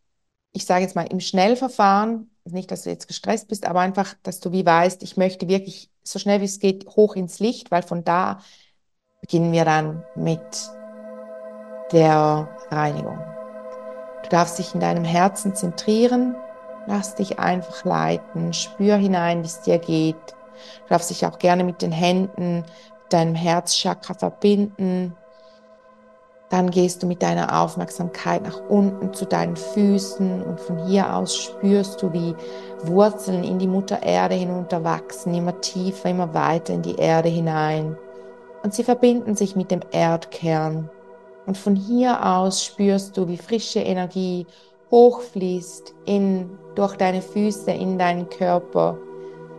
ich 0.53 0.65
sage 0.65 0.83
jetzt 0.83 0.95
mal 0.95 1.05
im 1.05 1.19
Schnellverfahren, 1.19 2.35
nicht, 2.45 2.71
dass 2.71 2.83
du 2.83 2.89
jetzt 2.89 3.07
gestresst 3.07 3.47
bist, 3.47 3.67
aber 3.67 3.81
einfach, 3.81 4.15
dass 4.23 4.39
du 4.39 4.51
wie 4.51 4.65
weißt, 4.65 5.03
ich 5.03 5.15
möchte 5.17 5.47
wirklich 5.47 5.91
so 6.01 6.17
schnell 6.17 6.41
wie 6.41 6.45
es 6.45 6.57
geht 6.57 6.87
hoch 6.87 7.15
ins 7.15 7.39
Licht, 7.39 7.69
weil 7.69 7.83
von 7.83 8.03
da 8.03 8.41
beginnen 9.21 9.51
wir 9.51 9.65
dann 9.65 10.03
mit 10.15 10.41
der 11.91 12.49
Reinigung. 12.71 13.19
Du 14.23 14.29
darfst 14.29 14.57
dich 14.57 14.73
in 14.73 14.79
deinem 14.79 15.05
Herzen 15.05 15.53
zentrieren, 15.55 16.35
lass 16.87 17.15
dich 17.15 17.39
einfach 17.39 17.83
leiten, 17.85 18.53
spür 18.53 18.95
hinein, 18.95 19.41
wie 19.43 19.47
es 19.47 19.61
dir 19.61 19.77
geht. 19.77 20.15
Du 20.15 20.89
darfst 20.89 21.09
dich 21.09 21.25
auch 21.25 21.39
gerne 21.39 21.63
mit 21.63 21.81
den 21.81 21.91
Händen, 21.91 22.57
mit 22.57 23.13
deinem 23.13 23.35
Herzchakra 23.35 24.13
verbinden, 24.13 25.15
dann 26.51 26.69
gehst 26.69 27.01
du 27.01 27.07
mit 27.07 27.23
deiner 27.23 27.61
Aufmerksamkeit 27.61 28.43
nach 28.43 28.59
unten 28.67 29.13
zu 29.13 29.25
deinen 29.25 29.55
Füßen 29.55 30.43
und 30.43 30.59
von 30.59 30.85
hier 30.85 31.15
aus 31.15 31.37
spürst 31.37 32.01
du, 32.01 32.11
wie 32.11 32.35
Wurzeln 32.83 33.45
in 33.45 33.57
die 33.57 33.67
Mutter 33.67 34.03
Erde 34.03 34.35
hinunterwachsen, 34.35 35.33
immer 35.33 35.61
tiefer, 35.61 36.09
immer 36.09 36.33
weiter 36.33 36.73
in 36.73 36.81
die 36.81 36.97
Erde 36.97 37.29
hinein. 37.29 37.97
Und 38.63 38.73
sie 38.73 38.83
verbinden 38.83 39.33
sich 39.33 39.55
mit 39.55 39.71
dem 39.71 39.79
Erdkern. 39.91 40.89
Und 41.45 41.57
von 41.57 41.73
hier 41.73 42.25
aus 42.25 42.65
spürst 42.65 43.15
du, 43.15 43.29
wie 43.29 43.37
frische 43.37 43.79
Energie 43.79 44.45
hochfließt 44.91 45.95
in, 46.05 46.49
durch 46.75 46.95
deine 46.97 47.21
Füße 47.21 47.71
in 47.71 47.97
deinen 47.97 48.29
Körper, 48.29 48.97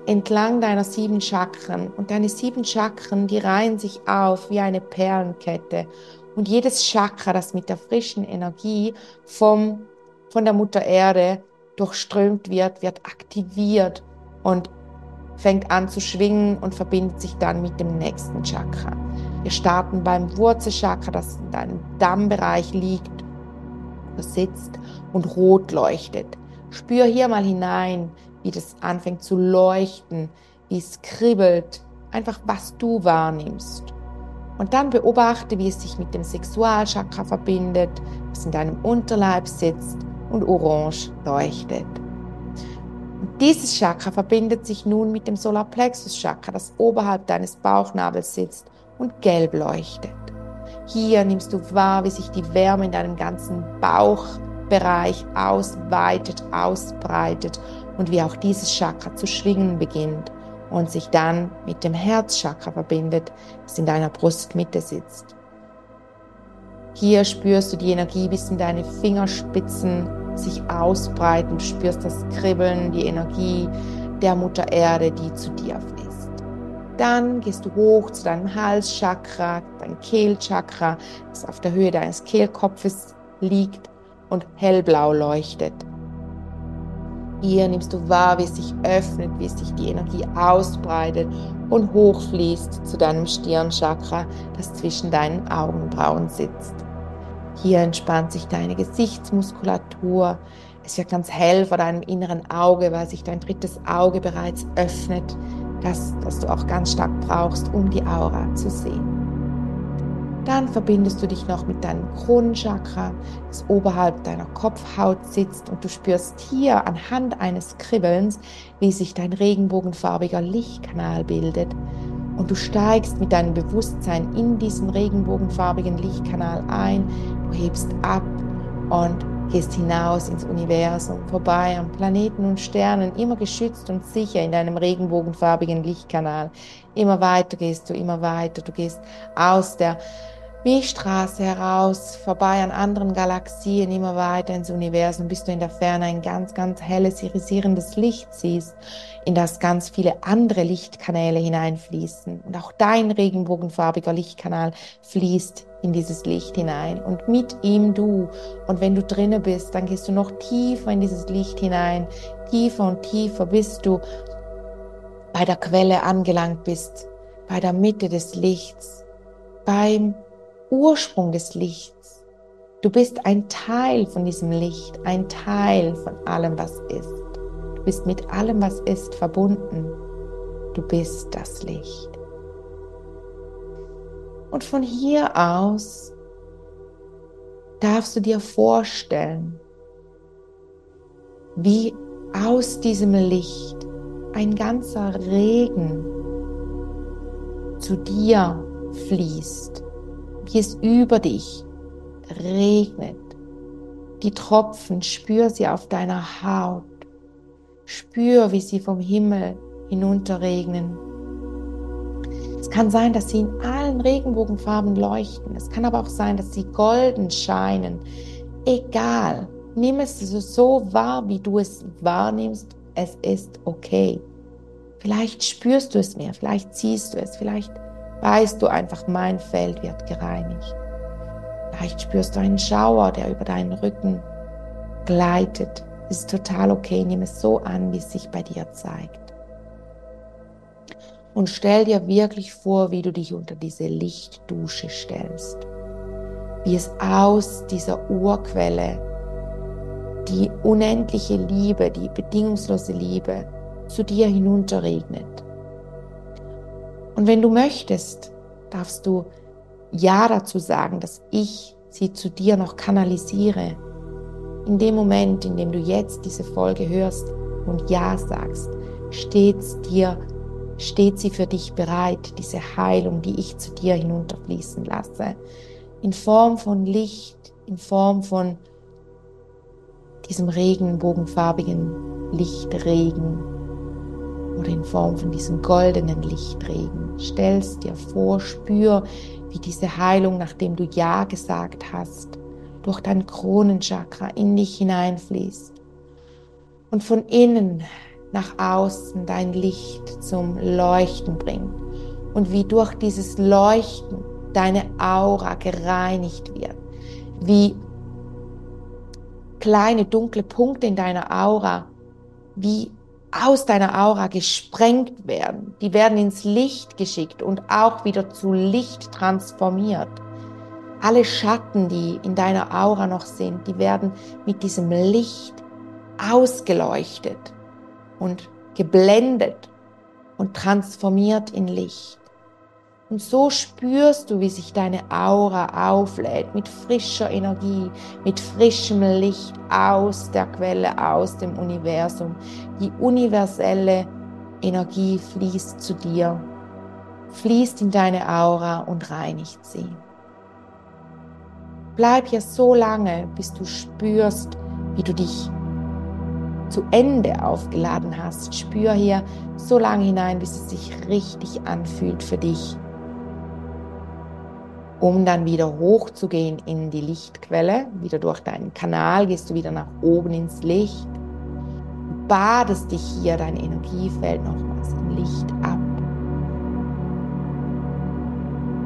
entlang 0.06 0.60
deiner 0.60 0.84
sieben 0.84 1.20
Chakren. 1.20 1.88
Und 1.96 2.10
deine 2.10 2.28
sieben 2.28 2.64
Chakren, 2.64 3.26
die 3.26 3.38
reihen 3.38 3.78
sich 3.78 4.00
auf 4.06 4.50
wie 4.50 4.60
eine 4.60 4.80
Perlenkette 4.80 5.86
und 6.34 6.48
jedes 6.48 6.82
Chakra, 6.82 7.32
das 7.32 7.54
mit 7.54 7.68
der 7.68 7.76
frischen 7.76 8.24
Energie 8.24 8.94
vom, 9.24 9.82
von 10.30 10.44
der 10.44 10.54
Mutter 10.54 10.82
Erde 10.82 11.42
durchströmt 11.76 12.48
wird, 12.48 12.82
wird 12.82 13.00
aktiviert 13.04 14.02
und 14.42 14.70
fängt 15.36 15.70
an 15.70 15.88
zu 15.88 16.00
schwingen 16.00 16.58
und 16.58 16.74
verbindet 16.74 17.20
sich 17.20 17.34
dann 17.34 17.62
mit 17.62 17.78
dem 17.80 17.98
nächsten 17.98 18.42
Chakra. 18.42 18.92
Wir 19.42 19.50
starten 19.50 20.04
beim 20.04 20.36
Wurzelchakra, 20.36 21.10
das 21.10 21.36
in 21.36 21.50
deinem 21.50 21.80
Dammbereich 21.98 22.72
liegt, 22.72 23.22
sitzt 24.19 24.78
und 25.12 25.37
rot 25.37 25.73
leuchtet. 25.73 26.26
Spür 26.71 27.04
hier 27.04 27.28
mal 27.28 27.45
hinein, 27.45 28.11
wie 28.42 28.50
das 28.50 28.76
anfängt 28.81 29.23
zu 29.23 29.37
leuchten, 29.37 30.28
wie 30.69 30.78
es 30.78 31.00
kribbelt, 31.02 31.85
einfach 32.11 32.40
was 32.45 32.76
du 32.76 33.02
wahrnimmst. 33.04 33.95
Und 34.59 34.75
dann 34.75 34.90
beobachte, 34.90 35.59
wie 35.59 35.69
es 35.69 35.81
sich 35.81 35.99
mit 35.99 36.12
dem 36.14 36.25
Sexualchakra 36.25 37.25
verbindet, 37.25 37.90
was 38.31 38.45
in 38.45 38.52
deinem 38.52 38.85
Unterleib 38.85 39.49
sitzt 39.49 39.99
und 40.31 40.45
orange 40.45 41.11
leuchtet. 41.25 41.87
Und 43.21 43.40
dieses 43.40 43.75
Chakra 43.78 44.11
verbindet 44.11 44.66
sich 44.66 44.85
nun 44.85 45.12
mit 45.12 45.26
dem 45.26 45.37
Solarplexus-Chakra, 45.37 46.52
das 46.52 46.73
oberhalb 46.78 47.26
deines 47.26 47.57
Bauchnabels 47.57 48.35
sitzt 48.35 48.66
und 48.99 49.21
gelb 49.21 49.54
leuchtet. 49.54 50.22
Hier 50.86 51.24
nimmst 51.24 51.52
du 51.52 51.60
wahr, 51.72 52.04
wie 52.04 52.10
sich 52.10 52.30
die 52.30 52.54
Wärme 52.54 52.86
in 52.86 52.92
deinem 52.92 53.16
ganzen 53.16 53.64
Bauchbereich 53.80 55.24
ausweitet, 55.34 56.42
ausbreitet 56.52 57.60
und 57.98 58.10
wie 58.10 58.22
auch 58.22 58.36
dieses 58.36 58.70
Chakra 58.70 59.14
zu 59.14 59.26
schwingen 59.26 59.78
beginnt 59.78 60.32
und 60.70 60.90
sich 60.90 61.08
dann 61.08 61.50
mit 61.66 61.84
dem 61.84 61.94
Herzchakra 61.94 62.72
verbindet, 62.72 63.32
das 63.64 63.78
in 63.78 63.86
deiner 63.86 64.08
Brustmitte 64.08 64.80
sitzt. 64.80 65.36
Hier 66.94 67.24
spürst 67.24 67.72
du 67.72 67.76
die 67.76 67.92
Energie 67.92 68.28
bis 68.28 68.50
in 68.50 68.58
deine 68.58 68.84
Fingerspitzen 68.84 70.08
sich 70.36 70.62
ausbreiten. 70.70 71.58
Du 71.58 71.64
spürst 71.64 72.04
das 72.04 72.24
Kribbeln, 72.36 72.92
die 72.92 73.06
Energie 73.06 73.68
der 74.20 74.34
Mutter 74.34 74.70
Erde, 74.72 75.10
die 75.10 75.32
zu 75.34 75.50
dir 75.52 75.80
fließt. 75.80 76.01
Dann 76.96 77.40
gehst 77.40 77.64
du 77.64 77.75
hoch 77.75 78.11
zu 78.11 78.25
deinem 78.25 78.54
Halschakra, 78.54 79.62
dein 79.78 79.99
Kehlchakra, 80.00 80.99
das 81.30 81.44
auf 81.44 81.61
der 81.61 81.72
Höhe 81.72 81.90
deines 81.90 82.22
Kehlkopfes 82.25 83.14
liegt 83.40 83.90
und 84.28 84.46
hellblau 84.56 85.12
leuchtet. 85.12 85.72
Hier 87.42 87.66
nimmst 87.66 87.92
du 87.92 88.08
wahr, 88.08 88.38
wie 88.38 88.44
es 88.44 88.54
sich 88.54 88.72
öffnet, 88.84 89.30
wie 89.38 89.49
sich 89.49 89.75
die 89.75 89.88
Energie 89.88 90.25
ausbreitet 90.37 91.26
und 91.70 91.92
hochfließt 91.92 92.87
zu 92.87 92.96
deinem 92.96 93.26
Stirnchakra, 93.26 94.26
das 94.56 94.72
zwischen 94.75 95.11
deinen 95.11 95.49
Augenbrauen 95.49 96.28
sitzt. 96.28 96.75
Hier 97.56 97.80
entspannt 97.80 98.30
sich 98.30 98.46
deine 98.46 98.76
Gesichtsmuskulatur. 98.76 100.38
Es 100.84 100.96
wird 100.99 101.11
ganz 101.11 101.30
hell 101.30 101.66
vor 101.66 101.78
deinem 101.78 102.02
inneren 102.02 102.49
Auge, 102.50 102.92
weil 102.92 103.08
sich 103.08 103.25
dein 103.25 103.40
drittes 103.40 103.80
Auge 103.87 104.20
bereits 104.20 104.66
öffnet, 104.76 105.37
das, 105.82 106.14
das 106.22 106.40
du 106.40 106.50
auch 106.50 106.66
ganz 106.66 106.92
stark 106.92 107.10
brauchst, 107.22 107.72
um 107.72 107.90
die 107.90 108.02
Aura 108.04 108.54
zu 108.54 108.70
sehen. 108.70 109.22
Dann 110.44 110.66
verbindest 110.66 111.22
du 111.22 111.28
dich 111.28 111.46
noch 111.46 111.66
mit 111.66 111.84
deinem 111.84 112.12
Kronenchakra, 112.16 113.12
das 113.46 113.64
oberhalb 113.68 114.24
deiner 114.24 114.46
Kopfhaut 114.46 115.24
sitzt 115.24 115.70
und 115.70 115.84
du 115.84 115.88
spürst 115.88 116.40
hier 116.40 116.84
anhand 116.86 117.40
eines 117.40 117.78
Kribbelns, 117.78 118.40
wie 118.80 118.90
sich 118.90 119.14
dein 119.14 119.32
regenbogenfarbiger 119.32 120.40
Lichtkanal 120.40 121.22
bildet. 121.22 121.68
Und 122.36 122.50
du 122.50 122.56
steigst 122.56 123.20
mit 123.20 123.32
deinem 123.32 123.54
Bewusstsein 123.54 124.34
in 124.34 124.58
diesen 124.58 124.90
regenbogenfarbigen 124.90 125.98
Lichtkanal 125.98 126.64
ein, 126.68 127.04
du 127.48 127.56
hebst 127.56 127.90
ab 128.02 128.24
und 128.90 129.24
gehst 129.52 129.75
hinaus 129.75 130.30
ins 130.30 130.44
Universum, 130.44 131.28
vorbei 131.28 131.78
an 131.78 131.92
Planeten 131.92 132.47
und 132.47 132.59
Sternen, 132.59 133.14
immer 133.16 133.37
geschützt 133.37 133.90
und 133.90 134.06
sicher 134.06 134.40
in 134.40 134.50
deinem 134.50 134.78
regenbogenfarbigen 134.78 135.85
Lichtkanal. 135.85 136.50
Immer 136.94 137.21
weiter 137.21 137.59
gehst 137.59 137.90
du, 137.90 137.94
immer 137.94 138.23
weiter. 138.23 138.62
Du 138.62 138.73
gehst 138.73 138.99
aus 139.37 139.76
der 139.76 139.99
Milchstraße 140.64 141.44
heraus, 141.44 142.16
vorbei 142.16 142.62
an 142.62 142.71
anderen 142.71 143.12
Galaxien, 143.12 143.92
immer 143.92 144.16
weiter 144.16 144.54
ins 144.54 144.71
Universum, 144.71 145.28
bis 145.28 145.44
du 145.44 145.52
in 145.52 145.61
der 145.61 145.68
Ferne 145.68 146.06
ein 146.06 146.23
ganz, 146.23 146.54
ganz 146.54 146.80
helles, 146.80 147.23
irisierendes 147.23 147.97
Licht 147.97 148.32
siehst, 148.32 148.75
in 149.26 149.35
das 149.35 149.61
ganz 149.61 149.90
viele 149.90 150.23
andere 150.23 150.62
Lichtkanäle 150.62 151.40
hineinfließen. 151.40 152.40
Und 152.47 152.56
auch 152.56 152.73
dein 152.73 153.11
regenbogenfarbiger 153.11 154.14
Lichtkanal 154.14 154.73
fließt 155.02 155.66
in 155.82 155.92
dieses 155.92 156.24
Licht 156.24 156.56
hinein 156.56 157.02
und 157.02 157.28
mit 157.28 157.56
ihm 157.62 157.92
du. 157.92 158.28
Und 158.66 158.80
wenn 158.80 158.94
du 158.94 159.02
drinne 159.02 159.40
bist, 159.40 159.74
dann 159.74 159.86
gehst 159.86 160.08
du 160.08 160.12
noch 160.12 160.30
tiefer 160.38 160.92
in 160.92 161.00
dieses 161.00 161.28
Licht 161.28 161.60
hinein, 161.60 162.06
tiefer 162.50 162.86
und 162.88 163.02
tiefer, 163.02 163.46
bis 163.46 163.78
du 163.78 164.00
bei 165.32 165.44
der 165.44 165.56
Quelle 165.56 166.02
angelangt 166.02 166.64
bist, 166.64 167.08
bei 167.48 167.60
der 167.60 167.72
Mitte 167.72 168.08
des 168.08 168.34
Lichts, 168.34 169.04
beim 169.64 170.14
Ursprung 170.70 171.32
des 171.32 171.54
Lichts. 171.54 172.24
Du 172.82 172.90
bist 172.90 173.26
ein 173.26 173.48
Teil 173.48 174.06
von 174.06 174.24
diesem 174.24 174.50
Licht, 174.50 174.98
ein 175.04 175.28
Teil 175.28 175.94
von 175.96 176.14
allem, 176.26 176.58
was 176.58 176.72
ist. 176.88 177.12
Du 177.76 177.82
bist 177.84 178.06
mit 178.06 178.28
allem, 178.30 178.60
was 178.62 178.80
ist, 178.80 179.14
verbunden. 179.14 179.86
Du 180.74 180.82
bist 180.82 181.34
das 181.34 181.62
Licht. 181.62 182.12
Und 184.52 184.62
von 184.62 184.82
hier 184.82 185.37
aus 185.37 186.12
darfst 187.80 188.14
du 188.14 188.21
dir 188.21 188.38
vorstellen, 188.38 189.59
wie 191.56 191.92
aus 192.32 192.78
diesem 192.78 193.12
Licht 193.12 193.76
ein 194.35 194.54
ganzer 194.54 195.18
Regen 195.26 196.04
zu 197.78 197.97
dir 197.97 198.64
fließt 199.09 199.82
wie 200.47 200.59
es 200.59 200.75
über 200.82 201.18
dich 201.18 201.64
regnet. 202.42 203.16
Die 204.23 204.30
Tropfen, 204.30 205.02
spür 205.02 205.50
sie 205.50 205.66
auf 205.66 205.88
deiner 205.88 206.23
Haut. 206.42 206.85
Spür, 207.85 208.52
wie 208.52 208.61
sie 208.61 208.80
vom 208.80 209.00
Himmel 209.00 209.56
hinunterregnen. 209.88 210.97
Es 212.61 212.71
kann 212.71 212.90
sein, 212.90 213.12
dass 213.12 213.30
sie 213.30 213.40
in 213.40 213.61
allen 213.92 214.00
Regenbogenfarben 214.00 214.96
leuchten. 214.96 215.54
Es 215.56 215.70
kann 215.70 215.84
aber 215.84 216.00
auch 216.00 216.06
sein, 216.06 216.37
dass 216.37 216.52
sie 216.52 216.64
golden 216.64 217.30
scheinen. 217.30 218.00
Egal, 218.64 219.49
nimm 219.75 220.00
es 220.00 220.18
so 220.20 220.82
wahr, 220.92 221.28
wie 221.28 221.38
du 221.38 221.58
es 221.58 221.84
wahrnimmst. 222.00 222.76
Es 222.94 223.16
ist 223.22 223.61
okay. 223.64 224.20
Vielleicht 224.99 225.42
spürst 225.42 225.94
du 225.94 225.99
es 225.99 226.16
mehr, 226.16 226.32
vielleicht 226.32 226.75
siehst 226.75 227.14
du 227.14 227.18
es, 227.18 227.37
vielleicht 227.37 227.72
weißt 228.20 228.62
du 228.62 228.68
einfach, 228.68 229.08
mein 229.08 229.38
Feld 229.38 229.82
wird 229.82 230.06
gereinigt. 230.06 230.76
Vielleicht 231.72 232.02
spürst 232.02 232.37
du 232.37 232.40
einen 232.40 232.58
Schauer, 232.58 233.11
der 233.11 233.30
über 233.30 233.44
deinen 233.44 233.72
Rücken 233.72 234.22
gleitet. 235.04 235.84
Es 236.08 236.20
ist 236.20 236.30
total 236.30 236.70
okay, 236.70 237.04
nimm 237.04 237.22
es 237.22 237.40
so 237.40 237.58
an, 237.58 237.92
wie 237.92 237.96
es 237.96 238.12
sich 238.12 238.28
bei 238.28 238.42
dir 238.42 238.70
zeigt. 238.72 239.22
Und 241.34 241.48
stell 241.48 241.84
dir 241.84 242.06
wirklich 242.06 242.52
vor, 242.52 242.90
wie 242.90 243.02
du 243.02 243.12
dich 243.12 243.32
unter 243.32 243.54
diese 243.54 243.86
Lichtdusche 243.86 244.88
stellst. 244.88 245.58
Wie 246.64 246.76
es 246.76 246.90
aus 247.00 247.66
dieser 247.66 248.10
Urquelle 248.10 249.00
die 250.28 250.50
unendliche 250.62 251.36
Liebe, 251.36 251.90
die 251.90 252.08
bedingungslose 252.08 252.92
Liebe 252.92 253.46
zu 253.88 254.04
dir 254.04 254.26
hinunterregnet. 254.26 255.42
Und 257.16 257.26
wenn 257.26 257.42
du 257.42 257.50
möchtest, 257.50 258.32
darfst 258.70 259.06
du 259.06 259.24
Ja 259.90 260.28
dazu 260.28 260.58
sagen, 260.58 261.00
dass 261.00 261.22
ich 261.30 261.76
sie 261.90 262.12
zu 262.12 262.30
dir 262.30 262.56
noch 262.56 262.76
kanalisiere. 262.76 263.76
In 264.66 264.78
dem 264.78 264.94
Moment, 264.94 265.44
in 265.44 265.56
dem 265.56 265.72
du 265.72 265.78
jetzt 265.78 266.24
diese 266.24 266.44
Folge 266.44 266.88
hörst 266.88 267.28
und 267.66 267.90
Ja 267.90 268.16
sagst, 268.16 268.70
steht's 269.10 269.80
dir, 269.82 270.16
steht 270.82 271.18
sie 271.18 271.30
für 271.30 271.46
dich 271.46 271.72
bereit, 271.72 272.38
diese 272.38 272.60
Heilung, 272.76 273.22
die 273.22 273.38
ich 273.38 273.56
zu 273.58 273.72
dir 273.72 273.94
hinunterfließen 273.94 274.84
lasse. 274.84 275.36
In 276.02 276.12
Form 276.12 276.58
von 276.58 276.84
Licht, 276.84 277.52
in 277.66 277.78
Form 277.78 278.22
von 278.22 278.58
diesem 280.28 280.48
regenbogenfarbigen 280.48 282.32
Lichtregen 282.32 283.38
oder 284.58 284.68
in 284.68 284.84
Form 284.84 285.16
von 285.16 285.30
diesem 285.30 285.62
goldenen 285.62 286.22
Lichtregen. 286.22 287.18
Stell's 287.18 287.78
dir 287.78 287.94
vor, 287.94 288.40
spür, 288.40 289.04
wie 289.50 289.58
diese 289.58 289.96
Heilung, 289.96 290.38
nachdem 290.38 290.76
du 290.76 290.84
Ja 290.94 291.24
gesagt 291.24 291.92
hast, 291.92 292.38
durch 292.82 293.00
dein 293.00 293.26
Kronenchakra 293.26 294.28
in 294.34 294.56
dich 294.56 294.78
hineinfließt 294.78 295.72
und 296.90 297.02
von 297.02 297.24
innen 297.26 297.82
nach 298.32 298.58
außen 298.58 299.26
dein 299.26 299.52
Licht 299.52 300.22
zum 300.22 300.58
Leuchten 300.58 301.38
bringt 301.38 301.74
und 302.34 302.50
wie 302.50 302.64
durch 302.64 302.94
dieses 302.94 303.38
Leuchten 303.38 304.18
deine 304.52 304.84
Aura 304.98 305.54
gereinigt 305.54 306.54
wird, 306.54 306.76
wie 307.40 307.76
kleine 309.60 310.04
dunkle 310.04 310.42
Punkte 310.42 310.86
in 310.86 310.96
deiner 310.96 311.30
Aura 311.30 311.86
wie 312.54 312.90
aus 313.30 313.64
deiner 313.64 313.98
Aura 313.98 314.26
gesprengt 314.26 315.26
werden. 315.26 315.74
Die 315.80 315.94
werden 315.94 316.18
ins 316.18 316.44
Licht 316.44 316.98
geschickt 316.98 317.42
und 317.42 317.62
auch 317.70 318.04
wieder 318.04 318.28
zu 318.30 318.52
Licht 318.52 319.10
transformiert. 319.10 320.10
Alle 321.00 321.24
Schatten, 321.24 321.88
die 321.88 322.20
in 322.22 322.34
deiner 322.34 322.74
Aura 322.74 323.06
noch 323.06 323.24
sind, 323.24 323.66
die 323.66 323.78
werden 323.78 324.12
mit 324.44 324.62
diesem 324.62 324.90
Licht 324.90 325.54
ausgeleuchtet 326.30 327.54
und 328.23 328.49
geblendet 328.75 329.69
und 330.38 330.55
transformiert 330.55 331.50
in 331.50 331.69
Licht. 331.69 332.19
Und 333.11 333.21
so 333.21 333.50
spürst 333.50 334.31
du, 334.31 334.41
wie 334.41 334.49
sich 334.49 334.73
deine 334.73 335.00
Aura 335.11 335.91
auflädt 335.91 336.55
mit 336.55 336.67
frischer 336.67 337.31
Energie, 337.31 337.91
mit 338.25 338.41
frischem 338.41 339.02
Licht 339.02 339.52
aus 339.69 340.31
der 340.31 340.47
Quelle, 340.47 340.97
aus 340.97 341.37
dem 341.37 341.59
Universum. 341.59 342.35
Die 342.81 342.91
universelle 343.00 344.07
Energie 344.62 345.19
fließt 345.19 345.79
zu 345.79 345.93
dir, 345.93 346.43
fließt 347.33 347.83
in 347.83 347.91
deine 347.91 348.26
Aura 348.26 348.79
und 348.79 349.11
reinigt 349.11 349.62
sie. 349.62 349.88
Bleib 351.97 352.29
hier 352.29 352.41
so 352.41 352.75
lange, 352.75 353.29
bis 353.37 353.52
du 353.52 353.67
spürst, 353.67 354.57
wie 354.95 355.02
du 355.02 355.12
dich 355.12 355.50
zu 356.73 356.83
Ende 356.91 357.45
aufgeladen 357.45 358.17
hast. 358.17 358.55
Spür 358.55 358.93
hier 358.93 359.23
so 359.57 359.79
lange 359.79 360.05
hinein, 360.05 360.38
bis 360.38 360.50
es 360.50 360.71
sich 360.71 360.93
richtig 361.09 361.61
anfühlt 361.64 362.23
für 362.23 362.38
dich 362.38 362.76
um 365.02 365.25
dann 365.25 365.45
wieder 365.45 365.79
hochzugehen 365.79 366.59
in 366.64 366.91
die 366.91 367.00
Lichtquelle. 367.00 367.87
Wieder 368.00 368.21
durch 368.21 368.38
deinen 368.38 368.73
Kanal 368.73 369.26
gehst 369.26 369.50
du 369.50 369.55
wieder 369.55 369.73
nach 369.73 369.88
oben 370.00 370.33
ins 370.33 370.62
Licht. 370.62 371.09
badest 372.29 372.91
dich 372.93 373.02
hier, 373.21 373.37
dein 373.37 373.57
Energiefeld 373.57 374.43
nochmals 374.45 374.93
im 374.93 375.11
Licht 375.17 375.52
ab. 375.62 375.79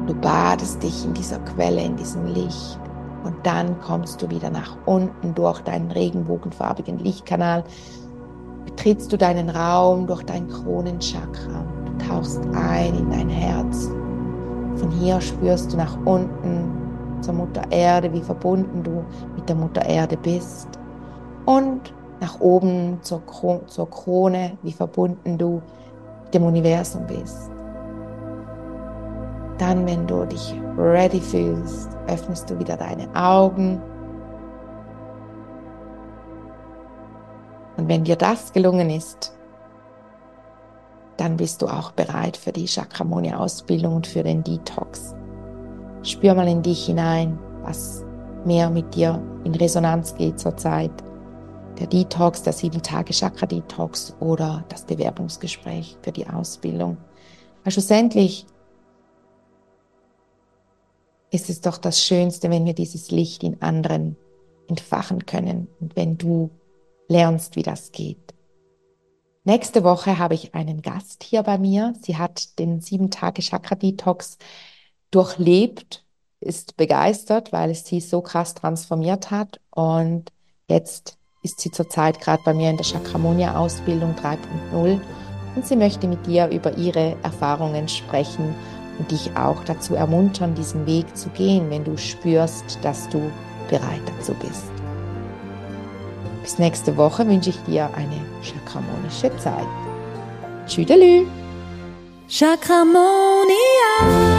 Du 0.07 0.15
badest 0.15 0.81
dich 0.81 1.05
in 1.05 1.13
dieser 1.13 1.39
Quelle, 1.39 1.81
in 1.81 1.95
diesem 1.95 2.25
Licht. 2.25 2.79
Und 3.27 3.45
dann 3.45 3.79
kommst 3.81 4.21
du 4.21 4.29
wieder 4.29 4.49
nach 4.49 4.75
unten 4.85 5.35
durch 5.35 5.59
deinen 5.61 5.91
regenbogenfarbigen 5.91 6.99
Lichtkanal. 6.99 7.63
Betrittst 8.65 9.11
du 9.11 9.17
deinen 9.17 9.49
Raum 9.49 10.07
durch 10.07 10.23
dein 10.23 10.47
Kronenchakra. 10.47 11.65
Du 11.85 12.05
tauchst 12.07 12.41
ein 12.53 12.95
in 12.95 13.09
dein 13.11 13.29
Herz 13.29 13.89
von 14.77 14.91
hier 14.91 15.19
spürst 15.21 15.73
du 15.73 15.77
nach 15.77 15.97
unten 16.05 16.71
zur 17.21 17.33
Mutter 17.33 17.63
Erde, 17.71 18.13
wie 18.13 18.21
verbunden 18.21 18.83
du 18.83 19.03
mit 19.35 19.49
der 19.49 19.55
Mutter 19.55 19.83
Erde 19.83 20.15
bist. 20.17 20.67
Und 21.45 21.93
nach 22.19 22.39
oben 22.39 22.99
zur, 23.01 23.25
Kro 23.25 23.61
zur 23.65 23.89
Krone, 23.89 24.57
wie 24.61 24.71
verbunden 24.71 25.37
du 25.37 25.61
mit 26.25 26.33
dem 26.33 26.43
Universum 26.43 27.07
bist. 27.07 27.49
Dann, 29.57 29.85
wenn 29.87 30.05
du 30.05 30.25
dich 30.25 30.53
ready 30.77 31.19
fühlst, 31.19 31.89
öffnest 32.07 32.49
du 32.49 32.59
wieder 32.59 32.77
deine 32.77 33.07
Augen. 33.15 33.81
Und 37.77 37.87
wenn 37.87 38.03
dir 38.03 38.15
das 38.15 38.53
gelungen 38.53 38.89
ist, 38.89 39.33
dann 41.17 41.37
bist 41.37 41.61
du 41.61 41.67
auch 41.67 41.91
bereit 41.91 42.37
für 42.37 42.51
die 42.51 42.67
Chakramoni-Ausbildung 42.67 43.95
und 43.95 44.07
für 44.07 44.23
den 44.23 44.43
Detox. 44.43 45.15
Spür 46.03 46.35
mal 46.35 46.47
in 46.47 46.61
dich 46.61 46.85
hinein, 46.85 47.39
was 47.63 48.05
mehr 48.45 48.69
mit 48.69 48.93
dir 48.95 49.21
in 49.43 49.55
Resonanz 49.55 50.13
geht 50.15 50.39
zurzeit. 50.39 50.91
Der 51.79 51.87
Detox, 51.87 52.43
der 52.43 52.53
7-Tage-Chakra-Detox 52.53 54.15
oder 54.19 54.63
das 54.69 54.85
Bewerbungsgespräch 54.85 55.97
für 56.01 56.11
die 56.11 56.27
Ausbildung. 56.27 56.97
Weil 57.63 57.71
schlussendlich 57.73 58.45
ist 61.31 61.49
es 61.49 61.61
doch 61.61 61.77
das 61.77 62.03
Schönste, 62.03 62.49
wenn 62.49 62.65
wir 62.65 62.73
dieses 62.73 63.11
Licht 63.11 63.43
in 63.43 63.61
anderen 63.61 64.15
entfachen 64.67 65.25
können 65.25 65.67
und 65.79 65.95
wenn 65.95 66.17
du 66.17 66.49
lernst, 67.07 67.55
wie 67.55 67.63
das 67.63 67.91
geht. 67.91 68.33
Nächste 69.43 69.83
Woche 69.83 70.17
habe 70.17 70.33
ich 70.33 70.55
einen 70.55 70.81
Gast 70.81 71.23
hier 71.23 71.41
bei 71.43 71.57
mir. 71.57 71.93
Sie 72.01 72.17
hat 72.17 72.59
den 72.59 72.81
sieben 72.81 73.11
Tage 73.11 73.41
Chakra 73.41 73.75
Detox 73.75 74.37
durchlebt, 75.09 76.03
ist 76.41 76.75
begeistert, 76.75 77.53
weil 77.53 77.71
es 77.71 77.85
sie 77.85 78.01
so 78.01 78.21
krass 78.21 78.55
transformiert 78.55 79.31
hat. 79.31 79.61
Und 79.69 80.33
jetzt 80.67 81.17
ist 81.43 81.61
sie 81.61 81.71
zurzeit 81.71 82.19
gerade 82.19 82.43
bei 82.43 82.53
mir 82.53 82.69
in 82.69 82.77
der 82.77 82.85
Chakramonia 82.85 83.57
Ausbildung 83.57 84.15
3.0 84.15 84.99
und 85.55 85.65
sie 85.65 85.77
möchte 85.77 86.07
mit 86.07 86.27
dir 86.27 86.49
über 86.49 86.77
ihre 86.77 87.15
Erfahrungen 87.23 87.87
sprechen 87.87 88.53
und 88.99 89.11
dich 89.11 89.31
auch 89.35 89.63
dazu 89.63 89.95
ermuntern, 89.95 90.55
diesen 90.55 90.85
Weg 90.85 91.15
zu 91.15 91.29
gehen, 91.29 91.69
wenn 91.69 91.83
du 91.83 91.97
spürst, 91.97 92.79
dass 92.81 93.09
du 93.09 93.31
bereit 93.69 94.01
dazu 94.17 94.33
bist. 94.35 94.71
Bis 96.41 96.59
nächste 96.59 96.95
Woche 96.95 97.27
wünsche 97.27 97.49
ich 97.49 97.61
dir 97.63 97.89
eine 97.95 98.21
chakramonische 98.41 99.35
Zeit. 99.37 99.67
Tschüdelü! 100.65 101.25
Chakramonia. 102.29 104.36